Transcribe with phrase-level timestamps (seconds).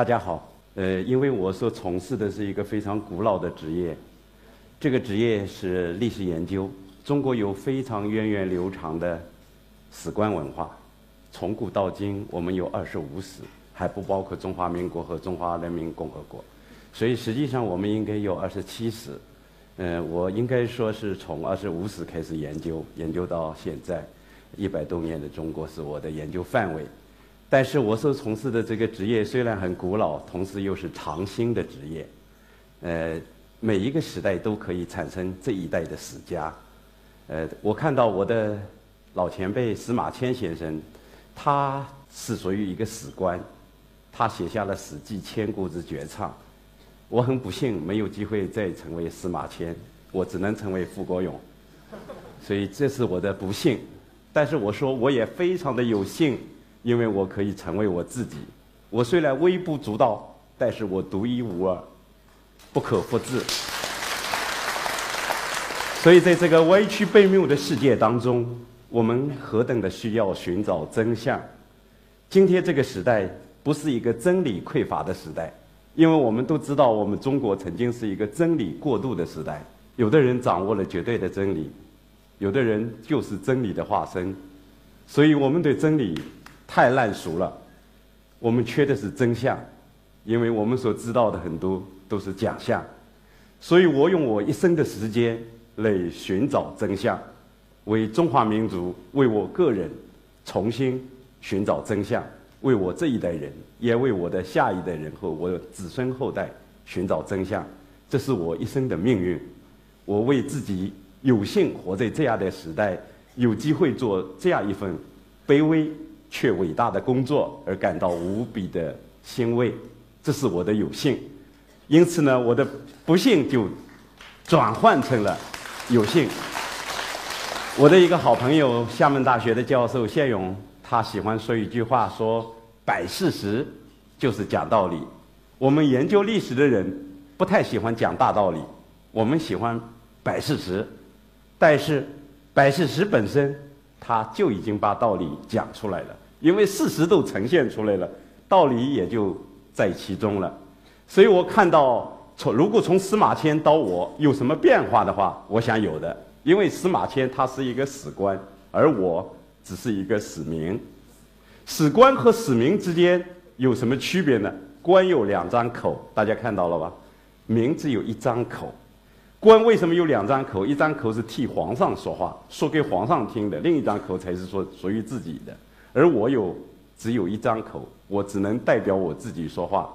[0.00, 3.94] 大家好，呃，因为我所从事的是一个非常古老的职业，
[4.80, 6.70] 这个职业是历史研究。
[7.04, 9.22] 中国有非常源远流长的
[9.92, 10.74] 史官文化，
[11.30, 13.42] 从古到今，我们有二十五史，
[13.74, 16.42] 还不包括中华民国和中华人民共和国，
[16.94, 19.10] 所以实际上我们应该有二十七史。
[19.76, 24.02] 嗯，我应该说是从二十五史开始研究，研究到现在，
[24.56, 26.86] 一百多年的中国是我的研究范围。
[27.50, 32.06] 但是我所从事的这个职业虽然很古老，同时又是长新的职业。
[32.82, 33.20] 呃，
[33.58, 36.54] 每一个时代都可以产生这一代的史家。
[37.26, 38.56] 呃，我看到我的
[39.14, 40.80] 老前辈司马迁先生，
[41.34, 43.38] 他是属于一个史官，
[44.12, 46.32] 他写下了《史记》千古之绝唱。
[47.08, 49.74] 我很不幸没有机会再成为司马迁，
[50.12, 51.38] 我只能成为傅国勇，
[52.40, 53.80] 所以这是我的不幸。
[54.32, 56.38] 但是我说我也非常的有幸，
[56.82, 58.38] 因为我可以成为我自己。
[58.88, 61.78] 我虽然微不足道，但是我独一无二，
[62.72, 63.40] 不可复制。
[66.02, 68.46] 所以在这个歪曲悖谬的世界当中，
[68.88, 71.40] 我们何等的需要寻找真相。
[72.28, 73.28] 今天这个时代
[73.62, 75.52] 不是一个真理匮乏的时代。
[75.96, 79.62] 因为我们都知道，我们中国曾经是一个真理过渡的时代。
[79.96, 81.70] 有的人掌握了绝对的真理，
[82.38, 84.34] 有的人就是真理的化身。
[85.06, 86.18] 所以我们对真理
[86.72, 87.52] 太烂熟了。
[88.38, 89.58] 我们缺的是真相，
[90.24, 92.80] 因为我们所知道的很多都是假象。
[93.58, 95.36] 所以我用我一生的时间
[95.76, 97.20] 来寻找真相，
[97.86, 99.90] 为中华民族，为我个人
[100.44, 101.04] 重新
[101.40, 102.24] 寻找真相。
[102.60, 106.48] 为我这一代人，也为我的下一代人和我的子孙后代
[106.84, 107.66] 寻找真相，
[108.08, 109.40] 这是我一生的命运。
[110.04, 112.96] 我为自己有幸活在这样的时代，
[113.34, 114.94] 有机会做这样一份
[115.48, 115.90] 卑微
[116.30, 119.74] 却伟大的工作而感到无比的欣慰，
[120.22, 121.18] 这是我的有幸。
[121.88, 122.66] 因此呢，我的
[123.04, 123.68] 不幸就
[124.44, 125.36] 转换成了
[125.88, 126.28] 有幸。
[127.76, 130.54] 我的一个好朋友，厦门大学的教授谢勇。
[130.82, 132.54] 他喜欢说一句话，说
[132.84, 133.66] “摆事实
[134.18, 135.00] 就是讲道理”。
[135.56, 138.60] 我们研究历史的人不太喜欢讲大道理，
[139.12, 139.80] 我们喜欢
[140.22, 140.86] 摆事实。
[141.58, 142.08] 但是
[142.52, 143.54] 摆事实本身，
[144.00, 148.08] 他就已经把道理讲出来了，因为事实都呈现出来了，
[148.48, 149.36] 道理也就
[149.72, 150.52] 在其中了。
[151.06, 158.36] 所以我看到，从如果从司马迁到我有什么变化的话，我想有的，因为司马迁他是一个史官，
[158.70, 159.36] 而我。
[159.62, 160.80] 只是一个史民，
[161.66, 163.22] 史官和史民之间
[163.58, 164.50] 有什么区别呢？
[164.80, 166.90] 官有两张口，大家看到了吧？
[167.46, 168.74] 民只有一张口。
[169.40, 170.66] 官为什么有两张口？
[170.66, 175.56] 一张口是替皇上说话，说给皇上听的；另一张口才是说属于自己的。
[175.92, 176.54] 而我有
[176.98, 179.90] 只有一张口，我只能代表我自己说话，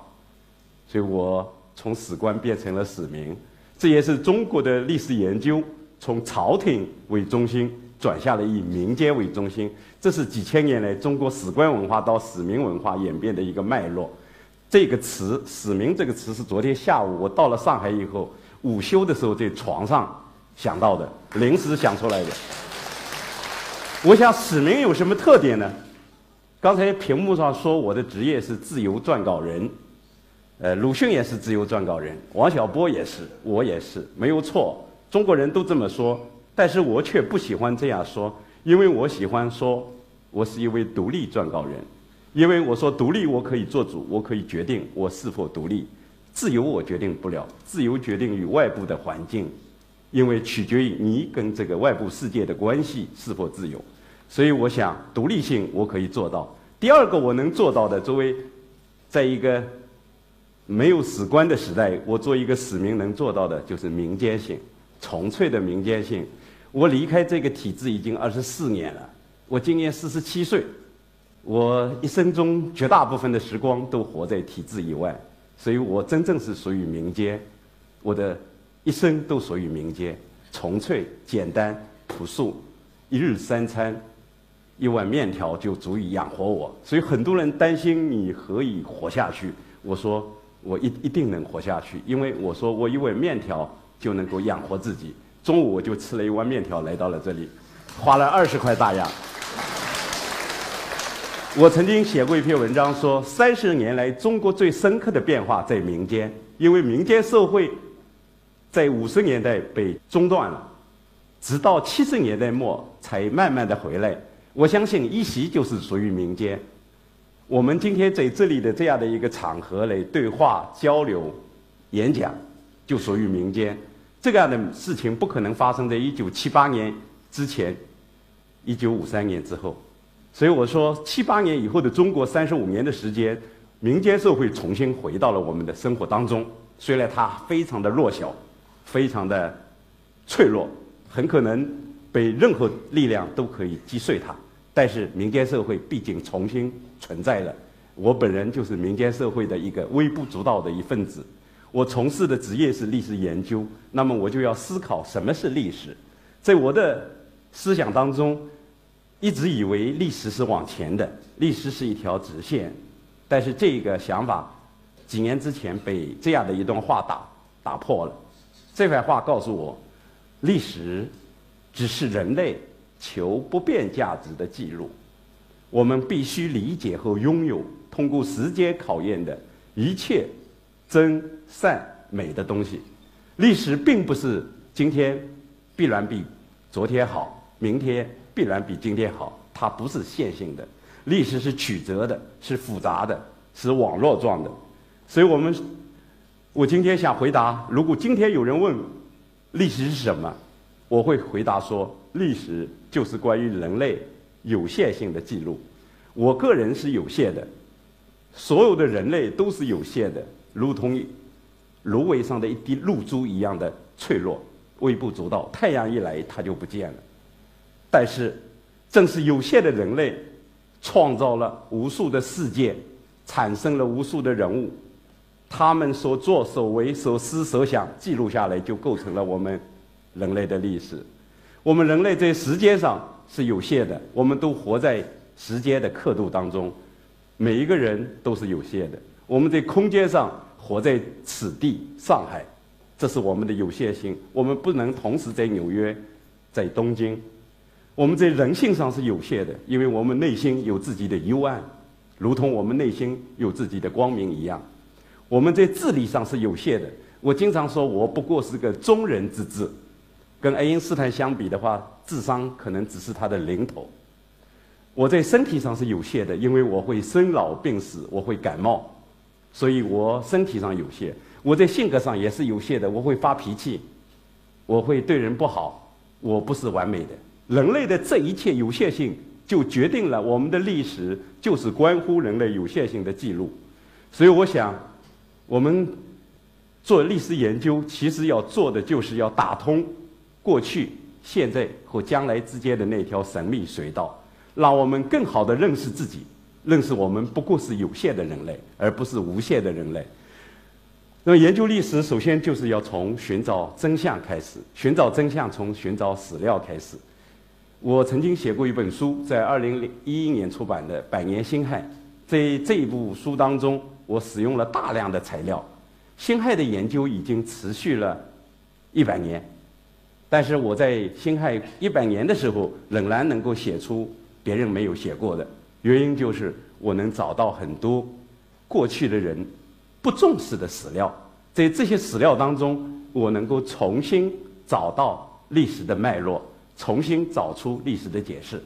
[0.87, 3.37] 所以我从史官变成了史民。
[3.77, 5.61] 这也是中国的历史研究
[5.99, 7.71] 从朝廷为中心。
[7.97, 14.11] 转向了以民间为中心，这是几千年来中国史官文化到史民文化演变的一个脉络。
[14.69, 18.29] 这个词“史民”这个词是昨天下午我到了上海以后
[18.65, 20.11] 午休的时候在床上
[20.55, 22.29] 想到的，临时想出来的。
[24.03, 25.71] 我想史民有什么特点呢？
[26.59, 29.69] 刚才屏幕上说我的职业是自由撰稿人，
[30.57, 36.19] 呃，鲁迅也是自由撰稿人，王小波也是，我也是，没有错，中国人都这么说。
[36.55, 39.87] 但是我却不喜欢这样说，因为我喜欢说，
[40.31, 41.73] 我是一位独立撰稿人，
[42.33, 45.87] 因为我说独立，我可以做主，我可以决定我是否独立。
[46.35, 49.49] 自由我决定不了，自由决定于外部的环境，
[50.11, 53.81] 因为取决于你跟这个外部世界的关系是否自由。
[54.27, 56.53] 所以我想，独立性我可以做到。
[56.77, 58.35] 第二个我能做到的，作为
[59.07, 59.63] 在一个
[60.65, 64.59] 没有史官的时代，我做一个史民能做到的，就是民间性，
[64.99, 66.25] 纯粹的民间性。
[66.73, 69.09] 我离开这个体制已经二十四年了，
[69.47, 70.65] 我今年四十七岁，
[71.43, 75.17] 我一生中绝大部分的时光都活在体制以外，
[75.57, 77.39] 所以我真正是属于民间，
[78.01, 78.37] 我的
[78.83, 80.17] 一生都属于民间，
[80.51, 81.75] 纯粹、简单、
[82.07, 82.61] 朴素，
[83.09, 83.99] 一日三餐，
[84.77, 86.75] 一碗面条就足以养活我。
[86.83, 90.31] 所以很多人担心你何以活下去，我说
[90.61, 93.69] 我一一定能活下去，因为我说我一碗面条
[93.99, 95.15] 就能够养活自己。
[95.43, 97.49] 中午我就吃了一碗面条，来到了这里，
[97.99, 99.09] 花了二十块大洋。
[101.57, 107.71] 我曾经写过一篇文章，说三十年来中国最深刻的变化在民间，因为民间社会
[108.69, 110.69] 在五十年代被中断了，
[111.39, 114.17] 直到七十年代末才慢慢的回来。
[114.51, 116.59] 我相信一席就是属于民间，
[117.47, 121.33] 我们今天在这里的这样的一个场合来对话交流、
[121.91, 122.35] 演讲，
[122.85, 123.77] 就属于民间。
[124.21, 126.93] 这样的事情不可能发生在一九七八年
[127.31, 127.73] 之前，
[128.65, 129.81] 一九五三年之后。
[130.35, 133.41] 所以我说，七八年以后的中国三十五年的时间，
[133.79, 136.45] 民间社会重新回到了我们的生活当中。
[136.77, 138.35] 虽然它非常的弱小，
[138.83, 139.57] 非常的
[140.27, 140.67] 脆弱，
[141.07, 141.65] 很可能
[142.11, 144.35] 被任何力量都可以击碎它。
[144.73, 147.55] 但是民间社会毕竟重新存在了，
[147.95, 151.25] 我本人就是民间社会的一个微不足道的一份子。
[151.71, 155.95] 我从事的职业是历史研究，那么我就要思考什么是历史。
[156.41, 157.09] 在我的
[157.53, 158.37] 思想当中，
[159.25, 162.71] 一直以为历史是往前的，历史是一条直线。
[163.27, 164.47] 但是这个想法
[165.07, 167.27] 几年之前被这样的一段话打
[167.63, 168.13] 打破了。
[168.75, 169.75] 这番话告诉我，
[170.41, 171.07] 历史
[171.73, 172.55] 只是人类。
[172.97, 174.89] 求不变价值的记录，
[175.69, 177.61] 我们必须理解和拥有
[177.91, 179.37] 通过时间考验的
[179.75, 180.25] 一切
[180.89, 182.81] 真善美的东西。
[183.35, 184.43] 历史并不是
[184.73, 185.21] 今天
[185.75, 186.23] 必然比
[186.71, 190.67] 昨天好，明天必然比今天好，它不是线性的。
[191.05, 193.19] 历史是曲折的，是复杂的，
[193.55, 194.51] 是网络状的。
[195.07, 195.55] 所以我们，
[196.51, 198.75] 我今天想回答：如果今天有人问
[199.53, 200.31] 历史是什么，
[200.87, 201.95] 我会回答说。
[202.13, 203.99] 历史就是关于人类
[204.43, 205.59] 有限性的记录。
[206.13, 207.45] 我个人是有限的，
[208.33, 210.97] 所有的人类都是有限的，如同
[211.83, 214.41] 芦苇上的一滴露珠一样的脆弱、
[214.79, 215.49] 微不足道。
[215.51, 216.95] 太阳一来，它就不见了。
[217.89, 218.35] 但是，
[218.89, 220.15] 正是有限的人类，
[220.81, 222.75] 创造了无数的世界，
[223.25, 224.69] 产生了无数的人物，
[225.49, 229.59] 他们所作所为、所思所想记录下来，就构成了我们
[230.13, 231.01] 人类的历史。
[231.63, 235.03] 我们人类在时间上是有限的，我们都活在
[235.35, 236.71] 时间的刻度当中，
[237.37, 238.99] 每一个人都是有限的。
[239.25, 242.45] 我们在空间上活在此地上海，
[242.97, 244.15] 这是我们的有限性。
[244.31, 245.95] 我们不能同时在纽约，
[246.51, 247.19] 在东京。
[247.95, 251.63] 我们在人性上是有限的，因为我们内心有自己的幽暗，
[252.17, 254.61] 如同我们内心有自己的光明一样。
[255.29, 256.87] 我们在智力上是有限的。
[257.21, 259.67] 我经常说，我不过是个中人之智。
[260.41, 263.89] 跟爱因斯坦相比的话，智商可能只是他的零头。
[264.93, 268.91] 我在身体上是有限的，因为我会生老病死，我会感冒，
[269.51, 271.15] 所以我身体上有限。
[271.41, 273.81] 我在性格上也是有限的，我会发脾气，
[274.65, 277.09] 我会对人不好，我不是完美的。
[277.47, 279.15] 人类的这一切有限性，
[279.45, 283.51] 就决定了我们的历史就是关乎人类有限性的记录。
[284.11, 284.73] 所以我想，
[285.45, 285.87] 我们
[286.83, 289.85] 做历史研究，其实要做的就是要打通。
[290.41, 290.89] 过去、
[291.23, 294.19] 现在和将来之间的那条神秘隧道，
[294.53, 296.19] 让我们更好地认识自己，
[296.63, 300.05] 认识我们不过是有限的人类，而不是无限的人类。
[301.23, 306.95] 那么，研究历史首先就是要从寻找真相开始，寻找真相从寻找史料开始。
[307.79, 311.79] 我曾经写过一本书，在二零一一年出版的《百年辛亥》。
[312.27, 315.63] 在这一部书当中，我使用了大量的材料。
[316.17, 318.19] 辛亥的研究已经持续了
[318.93, 319.43] 一百年。
[320.27, 324.11] 但是我在辛亥一百年的时候，仍然能够写出
[324.43, 325.47] 别人没有写过的，
[325.83, 328.05] 原因就是我能找到很多
[328.67, 329.45] 过去的人
[330.01, 331.13] 不重视的史料，
[331.53, 334.33] 在这些史料当中，我能够重新
[334.65, 336.41] 找到历史的脉络，
[336.77, 338.61] 重新找出历史的解释。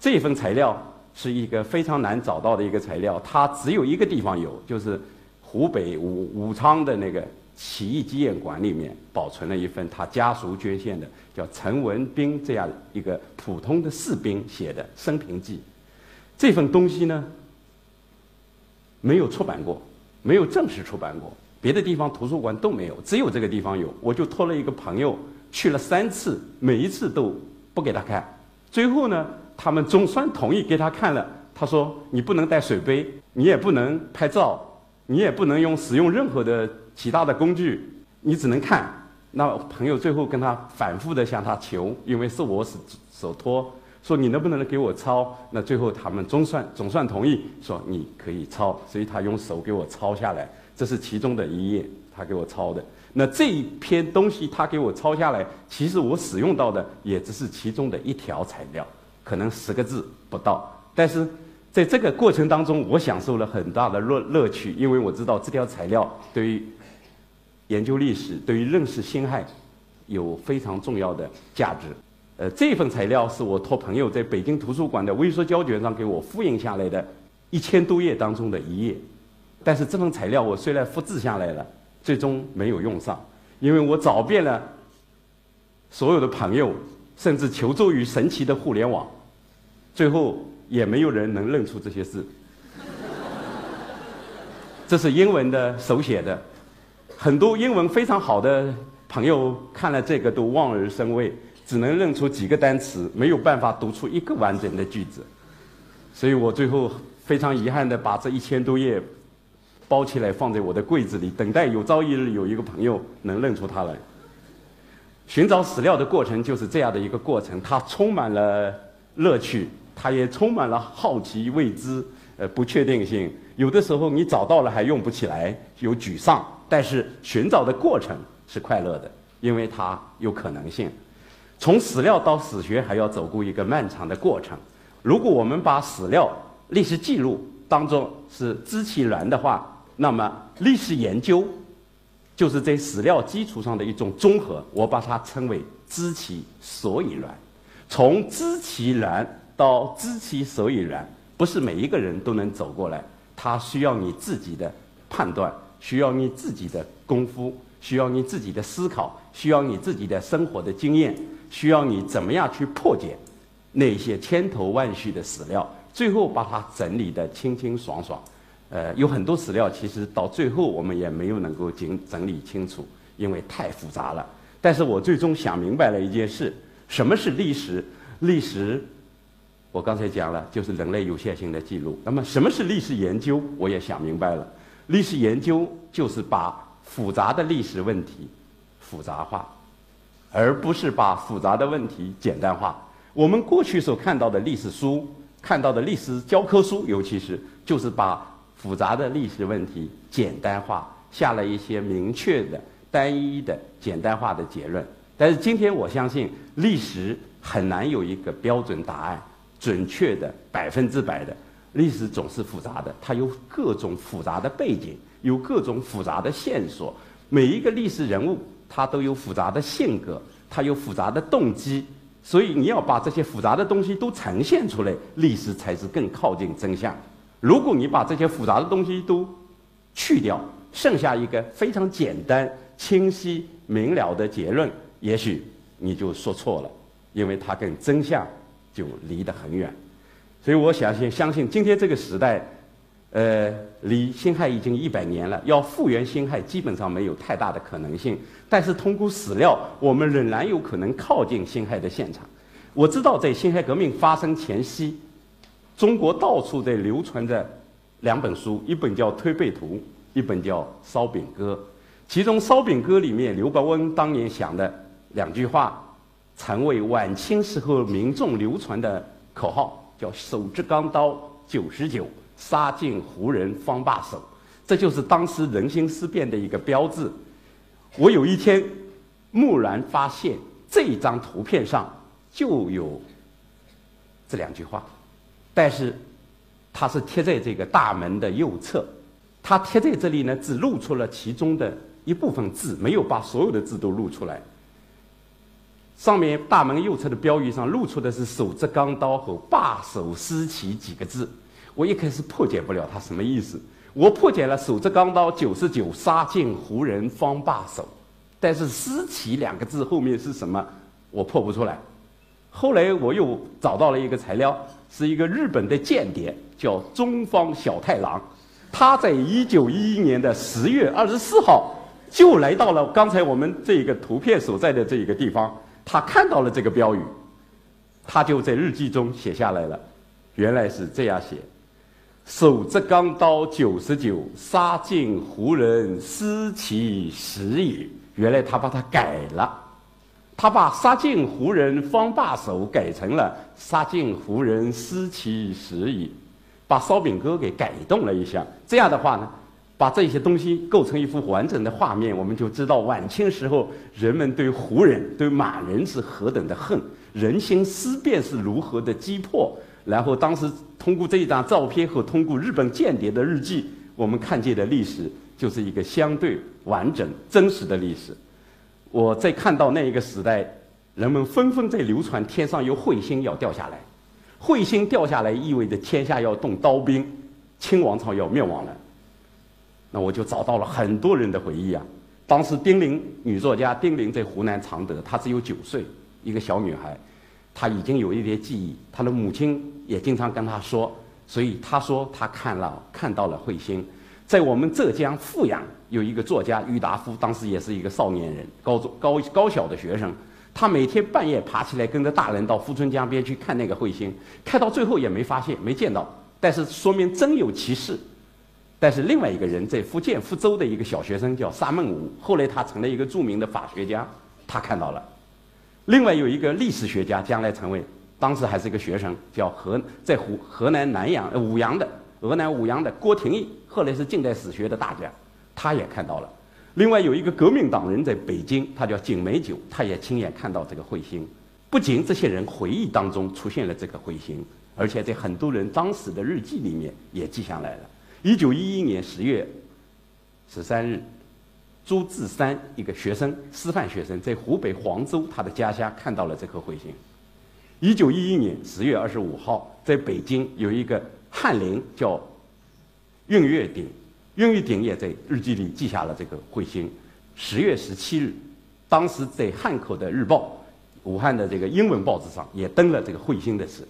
[0.00, 0.76] 这份材料
[1.14, 5.00] 是一个非常难找到的一个材料，它只有一个地方有，就是
[5.40, 7.26] 湖北武武昌的那个。
[7.60, 15.60] 起义纪念馆里面保存了一份他家属捐献的，叫陈文斌这样一个普通的士兵写的生平记。
[16.38, 17.24] 这份东西呢，
[19.00, 19.82] 没有出版过，
[20.22, 23.92] 没有正式出版过，别的地方图书馆都没有，只有这个地方有。
[24.00, 25.18] 我就托了一个朋友
[25.50, 27.34] 去了三次，每一次都
[27.74, 28.38] 不给他看。
[28.70, 29.26] 最后呢，
[29.56, 31.26] 他们总算同意给他看了。
[31.54, 34.60] 他说：“你不能带水杯，你也不能拍照，
[35.06, 37.88] 你也不能用使用任何的。”其他的工具，
[38.22, 38.92] 你只能看。
[39.30, 42.72] 那朋友最后跟他反复的向他求，因为是我手
[43.12, 45.36] 手托，说你能不能给我抄？
[45.52, 48.80] 那最后他们总算总算同意，说你可以抄。
[48.88, 51.86] 所以他用手给我抄下来，这是其中的一页，
[52.16, 52.84] 他给我抄的。
[53.12, 58.86] 那这一篇东西他给我抄下来，其实我使用到的也只是其中的一条材料，
[59.24, 60.70] 可能十个字不到。
[60.94, 61.26] 但是
[61.72, 66.62] 在这个过程当中，我享受了很大的乐乐趣，因为我知道这条材料对于。
[67.68, 69.44] 研究历史对于认识辛亥
[70.06, 71.88] 有非常重要的价值。
[72.38, 77.06] 呃，这份材料是我托朋友在北京图书馆的微缩胶卷上给我复印下来的
[77.50, 78.96] 一千多页当中的一页。
[79.62, 81.66] 但是这份材料我虽然复制下来了，
[82.02, 83.22] 最终没有用上，
[83.60, 84.62] 因为我找遍了
[85.90, 86.72] 所有的朋友，
[87.16, 89.06] 甚至求助于神奇的互联网，
[89.94, 92.26] 最后也没有人能认出这些字。
[94.88, 96.40] 这是英文的手写的，
[97.16, 98.74] 很多英文非常好的
[99.08, 101.34] 朋友看了这个都望而生畏，
[101.66, 105.22] 只能认出几个单词，没有办法读出一个完整的句子。
[106.14, 106.90] 所以我最后
[107.24, 109.02] 非常遗憾的把这一千多页
[109.88, 113.94] 包起来放在我的柜子里，等待有朝一日有一个朋友能认出它来。
[115.26, 118.74] 寻找史料的过程就是这样的一个过程，它充满了
[119.16, 122.04] 乐趣，它也充满了好奇、未知、
[122.36, 123.32] 呃不确定性。
[123.56, 128.16] 有的时候你找到了还用不起来，有沮丧；但是寻找的过程
[128.46, 130.90] 是快乐的，因为它有可能性。
[131.58, 134.56] 从史料到史学还要走过一个漫长的过程。
[135.02, 136.30] 如果我们把史料、
[136.68, 141.46] 历史记录当作是知其然的话，那么历史研究
[142.36, 144.64] 就是在史料基础上的一种综合。
[144.72, 147.36] 我把它称为知其所以然。
[147.88, 149.26] 从知其然
[149.56, 153.04] 到知其所以然，不是每一个人都能走过来。
[153.34, 154.72] 它需要你自己的
[155.10, 161.16] 判断，需要你自己的功夫，需要你自己的思考，需要你自己的生活的经验，
[161.50, 163.16] 需要你怎么样去破解
[163.72, 168.22] 那些千头万绪的史料，最后把它整理的清清爽爽。
[168.70, 174.26] 呃，有很多史料其实到最后我们也没有能够整整理清楚，因为太复杂了。
[174.60, 176.54] 但是我最终想明白了一件事：
[176.88, 177.84] 什么是历史？
[178.20, 178.84] 历史。
[179.70, 181.98] 我刚才讲了，就是人类有限性的记录。
[182.02, 183.40] 那么，什么是历史研究？
[183.58, 184.46] 我也想明白了，
[184.86, 188.26] 历史研究就是把复杂的历史问题
[188.80, 189.46] 复杂化，
[190.32, 192.82] 而不是把复杂的问题简单化。
[193.12, 195.06] 我们过去所看到的历史书、
[195.42, 198.26] 看到的历史教科书，尤其是就是把
[198.58, 202.60] 复杂的历史问题简单化，下了一些明确的、
[202.90, 204.84] 单一的、简单化的结论。
[205.16, 209.22] 但是今天，我相信历史很难有一个标准答案。
[209.60, 211.36] 准确的百分之百的
[211.72, 216.94] 历史总是复杂的，它有各种复杂的背景，有各种复杂的线索。
[217.28, 218.38] 每一个历史人物，
[218.68, 221.84] 他都有复杂的性格，他有复杂的动机。
[222.22, 226.96] 所以你要把这些复杂的东西都呈现出来，历史才是更靠近真相。
[227.40, 229.28] 如果你把这些复杂的东西都
[229.94, 230.40] 去掉，
[230.72, 235.44] 剩下一个非常简单、清晰、明了的结论，也许
[235.78, 236.70] 你就说错了，
[237.12, 238.26] 因为它跟真相。
[238.70, 239.74] 就离得很远，
[240.40, 242.46] 所以我相信，相信今天这个时代，
[243.10, 248.16] 呃，离辛亥已经一百年了，要复原辛亥基本上没有太大的可能性。
[248.48, 252.24] 但是通过史料，我们仍然有可能靠近辛亥的现场。
[252.72, 254.96] 我知道，在辛亥革命发生前夕，
[255.78, 257.48] 中国到处在流传着
[258.00, 259.76] 两本书，一本叫《推背图》，
[260.12, 261.56] 一本叫《烧饼歌》。
[262.08, 265.84] 其中《烧饼歌》里面，刘伯温当年想的两句话。
[266.36, 269.04] 成为晚清时候民众流传的
[269.34, 271.18] 口号，叫“手执钢刀
[271.48, 272.06] 九十九，
[272.36, 274.22] 杀尽胡人方罢手”，
[274.64, 277.10] 这就是当时人心思变的一个标志。
[277.96, 278.62] 我有一天
[279.32, 280.36] 蓦然发现，
[280.70, 281.92] 这张图片上
[282.30, 283.02] 就有
[284.28, 284.86] 这两句话，
[285.58, 285.92] 但是
[286.72, 288.86] 它是贴在这个大门的右侧，
[289.42, 294.40] 它贴在这里呢，只露出了其中的一部分字，没有把所有的字都露出来。
[295.98, 301.28] 上面大门右侧的标语上露出的是“手执钢刀”和“罢手思齐”几个字，
[301.74, 303.60] 我一开始破解不了它什么意思。
[303.94, 307.88] 我破解了“手执钢刀九十九，杀尽胡人方罢手”，
[308.38, 310.64] 但是“思齐”两个字后面是什么，
[311.10, 311.80] 我破不出来。
[312.50, 314.56] 后来我又找到了一个材料，
[314.90, 318.20] 是一个日本的间谍，叫中方小太郎，
[318.72, 321.74] 他在一九一一年的十月二十四号
[322.10, 325.54] 就来到了刚才我们这个图片所在的这一个地方。
[325.84, 327.00] 他看到了这个标语，
[328.06, 329.80] 他就在日记中写下来了。
[330.34, 331.36] 原来是这样写
[332.26, 337.86] ：“手执钢刀九十九，杀尽胡人思其时也。”
[338.16, 339.58] 原来他把它改了，
[340.38, 346.12] 他把“杀尽胡人方罢手”改成了“杀尽胡人思其时矣”，
[346.68, 348.46] 把烧饼歌给改动了一下。
[348.64, 349.28] 这样的话呢？
[349.76, 356.80] 把这些东西构成一幅完整的画面，我们就知道晚清时候人们对胡人、对满人是何等的恨，
[357.12, 359.56] 人心思变是如何的击破。
[359.84, 368.16] 然后当时通过这一张照片和通过日本间谍的日记，我们看见的历史就是一个相对完整、真实的历史。
[368.90, 370.48] 我在看到那一个时代，
[370.94, 373.78] 人们纷纷在流传天上有彗星要掉下来，
[374.40, 377.06] 彗星掉下来意味着天下要动刀兵。
[377.58, 378.76] 清王朝要灭亡了。
[379.90, 381.82] 那我就找到了很多人的回忆啊。
[382.24, 385.84] 当时丁玲女作家丁玲在湖南常德，她只有九岁，
[386.22, 386.96] 一个小女孩，
[387.52, 388.76] 她已经有一点记忆。
[388.92, 390.94] 她的母亲也经常跟她说，
[391.26, 393.84] 所以她说她看了看到了彗星。
[394.28, 400.14] 在我们浙江富阳有一个作家郁达夫，当时也是一个少年人，高中高高小的学生。
[400.52, 406.06] 他每天半夜爬起来，跟着大人到富春江边去看那个彗星，看到最后也没发现，没见到。
[406.38, 407.98] 但是说明真有其事。
[408.78, 414.06] 但是另外一个人在福建福州的一个小学生叫沙孟武，后来他成了一个著名的法学家，
[414.46, 415.02] 他看到了。
[415.86, 417.82] 另外有一个历史学家，将来成为
[418.18, 421.88] 当时还是一个学生，叫河在湖河南南阳呃武阳的
[422.20, 425.12] 河南武阳的郭廷义，后来是近代史学的大家，
[425.54, 426.28] 他也看到了。
[426.74, 431.26] 另外有一个革命党人在北京，他叫景美九，他也亲眼看到这个彗星。
[431.70, 434.44] 不仅这些人回忆当中出现了这个彗星，
[434.76, 437.80] 而且在很多人当时的日记里面也记下来了。
[438.22, 439.46] 一九一一年十月
[440.48, 441.02] 十三日，
[441.84, 446.92] 朱志山一个学生，师范学生，在湖北黄州他的家乡看到了这颗彗星。
[447.80, 451.00] 一九一一年十月二十五号，在北京有一个
[451.40, 452.20] 翰林叫
[453.28, 453.88] 运月鼎，
[454.34, 456.90] 运月鼎也在日记里记下了这个彗星。
[457.36, 458.34] 十月十七日，
[458.88, 460.60] 当时在汉口的日报，
[461.04, 463.86] 武汉的这个英文报纸上也登了这个彗星的事。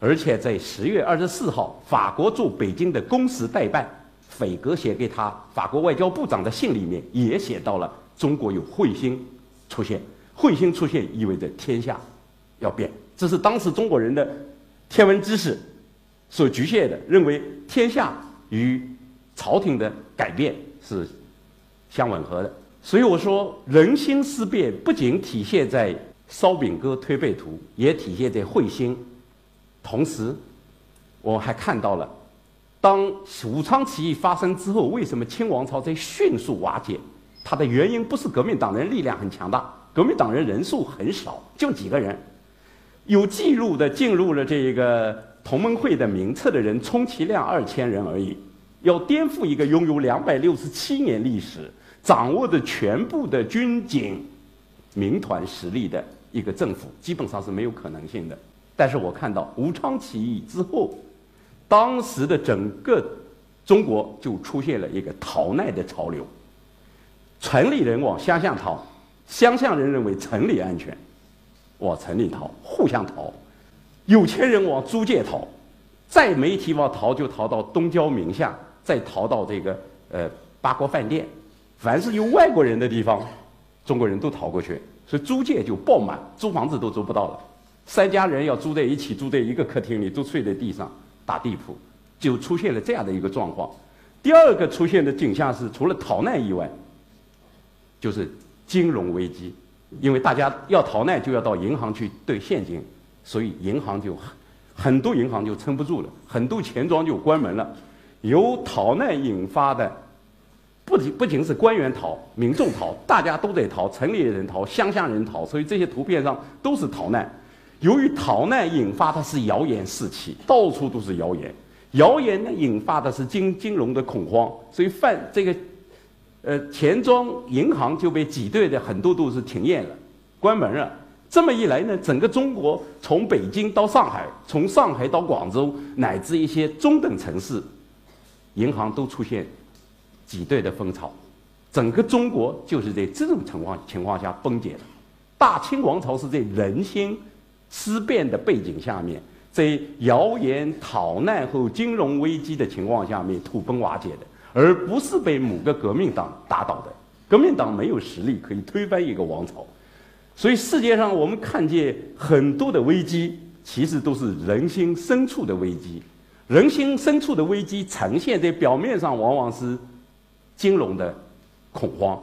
[0.00, 3.88] 而且在十月二十四号，法国驻北京的公使代办
[4.28, 9.24] 斐格写给他法国外交部长的信里面也写到了中国有彗星
[9.68, 10.02] 出现，
[10.36, 12.00] 彗星出现意味着天下
[12.58, 14.28] 要变，这是当时中国人的
[14.88, 15.56] 天文知识
[16.34, 18.12] 所局限的，认为天下
[18.48, 18.82] 与
[19.36, 20.52] 朝廷的改变
[20.84, 21.08] 是
[21.88, 22.52] 相吻合的。
[22.82, 25.94] 所以我说，人心思变不仅体现在
[26.26, 28.98] 烧饼歌推背图，也体现在彗星。
[29.80, 30.34] 同时，
[31.22, 32.10] 我还看到了，
[32.80, 33.08] 当
[33.44, 36.98] 武昌起义发生之后，为什么清王朝在迅速瓦解？
[37.44, 42.18] 它的原因不是革命党人力量很强大，革命党人人数很少，就几个人。
[43.06, 48.36] 有记录的进入了这个同盟会的名册的人，充其量二千人而已。
[48.82, 51.70] 要颠覆一个拥有两百六十七年历史、
[52.02, 54.22] 掌握的全部的军警、
[54.94, 58.38] 民团实力的一个政府，基本上是没有可能性的。
[58.76, 60.92] 但是我看到武昌起义之后，
[61.68, 63.02] 当时的整个
[63.64, 66.26] 中国就出现了一个逃难的潮流。
[67.40, 68.84] 城里人往乡下逃，
[69.26, 70.94] 乡下人认为城里安全，
[71.78, 73.32] 往城里逃，互相逃。
[74.06, 75.46] 有钱人往租界逃，
[76.08, 79.78] 再没地方逃就逃到东郊民巷，再逃到这个
[80.10, 81.26] 呃八国饭店。
[81.78, 83.26] 凡是有外国人的地方，
[83.84, 87.40] 中国人都逃过去，所以租界就爆满，租房子都租不到了。
[87.86, 90.90] 三家人要住在一起，住在一个客厅里，都睡在地上
[91.26, 91.76] 打地铺，
[92.18, 93.70] 就出现了这样的一个状况。
[94.22, 96.70] 第二个出现的景象是，除了逃难以外，
[98.00, 98.30] 就是
[98.66, 99.54] 金融危机，
[100.00, 102.82] 因为大家要逃难就要到银行去兑现金，
[103.22, 104.16] 所以银行就
[104.74, 107.74] 很多银行就撑不住了，很多钱庄就关门了。
[108.22, 109.90] 由逃难引发的，
[110.84, 117.30] 不仅不仅是官员逃，民众逃，大家都在逃，城里人逃，乡下人逃，所以这些图片上都是逃难。
[117.80, 121.54] 由于逃难引发的是谣言四起，到处都是谣言。
[121.92, 125.54] 谣言呢引发的是金金融的恐慌，所以犯这个，
[126.44, 129.88] 呃，钱庄银行就被挤兑的很多都是停业了，
[130.38, 130.90] 关门了。
[131.30, 137.62] 这么一来呢，整个中国从北京到上海，从上海到广州，乃至一些中等城市，
[138.54, 139.46] 银行都出现
[140.26, 141.12] 挤兑的风潮。
[141.72, 144.80] 整个中国就是在这种情况情况下崩解的。
[145.36, 147.18] 大清王朝是在人心。
[147.70, 154.18] 思变的背景下面，在谣言、逃难和金融危机的情况下面土崩瓦解的，
[154.54, 156.92] 而不是被某个革命党打倒的。
[157.28, 159.66] 革命党没有实力可以推翻一个王朝，
[160.36, 166.02] 所以世界上我们看见很多的危机，其实都是人心深处的危机。
[166.46, 169.76] 人心深处的危机呈现在表面上，往往是
[170.56, 171.12] 金融的
[171.72, 172.22] 恐慌。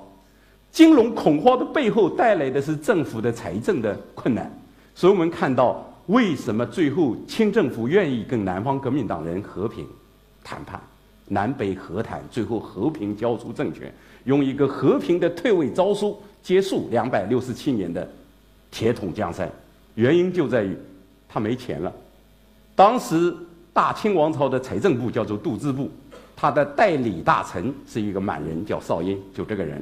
[0.72, 4.50] 金融恐慌的背后带来的是政府的财政的困难。
[4.94, 9.86] 所以我们看到，为什么最后清政府愿意跟南方革命党人和平
[10.44, 10.80] 谈判，
[11.32, 13.92] 南北和谈，最后和平交出政权，
[14.26, 18.06] 用一个和平的退位诏书结束两百六十七年的
[18.70, 19.50] 铁桶江山？
[19.96, 20.76] 原因就在于
[21.30, 21.92] 他没钱了。
[22.76, 23.34] 当时
[23.72, 25.90] 大清王朝的财政部叫做度支部，
[26.36, 29.82] 他的代理大臣是一个满人，叫邵英，就这个人。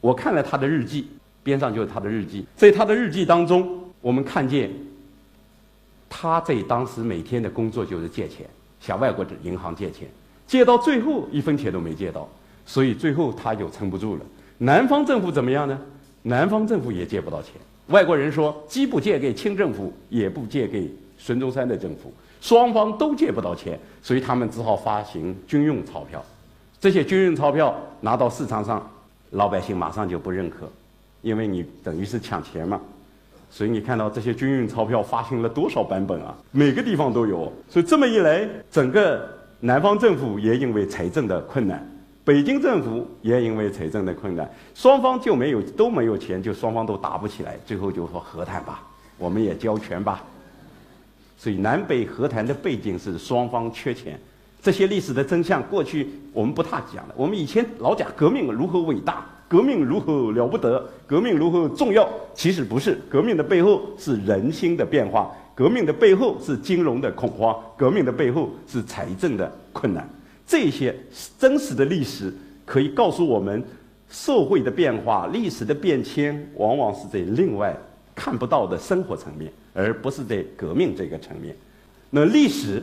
[0.00, 1.06] 我看了他的日记，
[1.44, 3.78] 边上就是他的日记，在他的日记当中。
[4.00, 4.68] 我们看见，
[6.10, 8.44] 他在当时每天的工作就是借钱，
[8.80, 10.08] 向外国的银行借钱。
[10.46, 12.28] 借到最后一分钱都没借到，
[12.66, 14.20] 所以最后他就撑不住了。
[14.58, 15.78] 南方政府怎么样呢？
[16.22, 17.52] 南方政府也借不到钱。
[17.88, 26.24] 外国人说，既不借给清政府，也不借给孙中山的政府，双方都借不到钱，所以他们只好发行军用钞票。
[26.80, 28.88] 这些军用钞票拿到市场上，
[29.30, 30.70] 老百姓马上就不认可，
[31.22, 32.80] 因为你等于是抢钱嘛。
[33.50, 36.34] 所以你看到这些军用钞票发行了多少版本啊？
[36.52, 37.52] 每个地方都有。
[37.68, 39.28] 所以这么一来，整个
[39.64, 41.88] 南方政府也因为财政的困难，
[42.24, 47.56] 北京政府也因为财政的困难，双方就没有都没有钱，就双方都打不起来。
[47.64, 48.82] 最后就说和谈吧，
[49.16, 50.24] 我们也交权吧。
[51.38, 54.18] 所以南北和谈的背景是双方缺钱。
[54.60, 57.14] 这些历史的真相，过去我们不太讲了。
[57.16, 59.24] 我们以前老讲革命如何伟大。
[59.46, 60.84] 革命如何了不得？
[61.06, 62.08] 革命如何重要？
[62.34, 70.08] 其实不是，革命的背后是人心的变化，革命的背后是金融的恐慌，革命的背后是财政的困难。
[70.46, 70.94] 这些
[71.38, 72.32] 真实的历史
[72.64, 73.62] 可以告诉我们，
[74.10, 77.76] 社会的变化、历史的变迁，往往是在另外
[78.14, 81.54] 看不到的生活层面，而不是在革命这个层面。
[82.10, 82.82] 那历史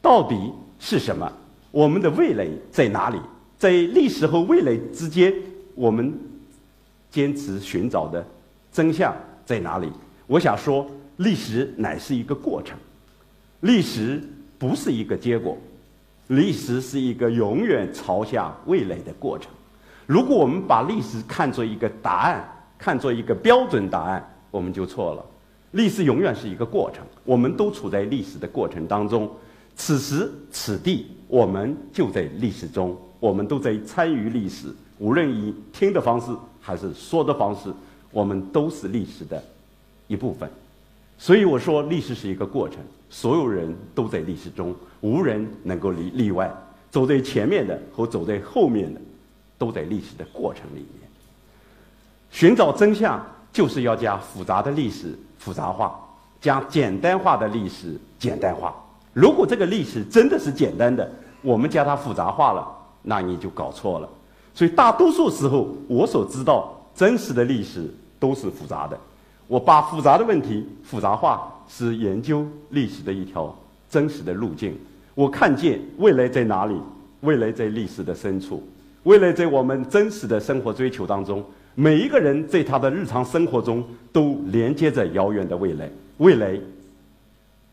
[0.00, 1.30] 到底是什么？
[1.70, 3.18] 我们的味蕾在哪里？
[3.58, 5.32] 在历史和未来之间，
[5.74, 6.16] 我们
[7.10, 8.24] 坚持寻找的
[8.72, 9.88] 真相在哪里？
[10.26, 10.86] 我想说，
[11.18, 12.78] 历史乃是一个过程，
[13.60, 14.22] 历史
[14.56, 15.58] 不是一个结果，
[16.28, 19.50] 历史是一个永远朝向未来的过程。
[20.06, 25.24] 如果我们把历史看作一个答案，看作一个标准答案，我们就错了。
[25.72, 29.28] 历史永远是一个过程，我们都处在历史的过程当中。
[29.74, 32.96] 此时此地，我们就在历史中。
[33.18, 37.72] 我们都在参与历史，无论以听的方式还是说的方式，
[38.12, 39.42] 我们都是历史的
[40.06, 40.48] 一部分。
[41.18, 42.78] 所以我说，历史是一个过程，
[43.10, 46.50] 所有人都在历史中，无人能够例例外。
[46.90, 49.00] 走在前面的和走在后面的，
[49.58, 51.10] 都在历史的过程里面。
[52.30, 53.20] 寻找真相，
[53.52, 55.98] 就是要将复杂的历史复杂化，
[56.40, 58.74] 将简单化的历史简单化。
[59.12, 61.10] 如果这个历史真的是简单的，
[61.42, 62.66] 我们将它复杂化了。
[63.02, 64.08] 那你就搞错了，
[64.52, 68.98] 所以大多数时候，我所知道真实的历史都是复杂的。
[69.48, 73.52] 我把复杂的问题复杂化，是研究历史的一条
[73.90, 74.76] 真实的路径。
[75.14, 76.76] 我看见未来在哪里？
[77.22, 78.62] 未来在历史的深处，
[79.02, 81.44] 未来在我们真实的生活追求当中。
[81.74, 83.82] 每一个人在他的日常生活中
[84.12, 85.90] 都连接着遥远的未来。
[86.18, 86.56] 未来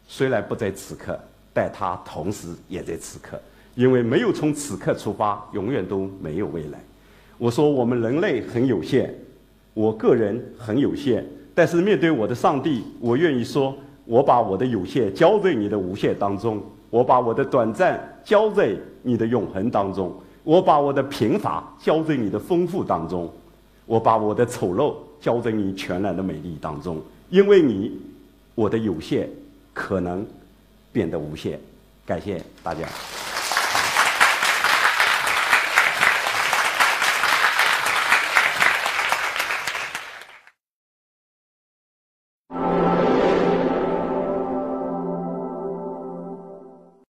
[0.08, 1.20] 虽然不在此刻，
[1.54, 3.40] 但它同时也在此刻。
[3.76, 6.80] 因为没有从此刻出发，永远都没有未来。
[7.38, 9.14] 我说我们人类很有限，
[9.74, 20.14] 我个人很有限，但是面对我的上帝，我愿意说，我把我的有限交在你的无限当中，我把我的短暂交在你的永恒当中，
[20.44, 23.32] 我把我的贫乏交在你的丰富当中，
[23.86, 27.02] 我把我的丑陋交在你全然的美丽当中。
[27.30, 27.92] 因为你，
[28.54, 29.30] 我的有限
[29.74, 30.26] 可能
[30.92, 31.60] 变得无限。
[32.06, 32.86] 感谢大家。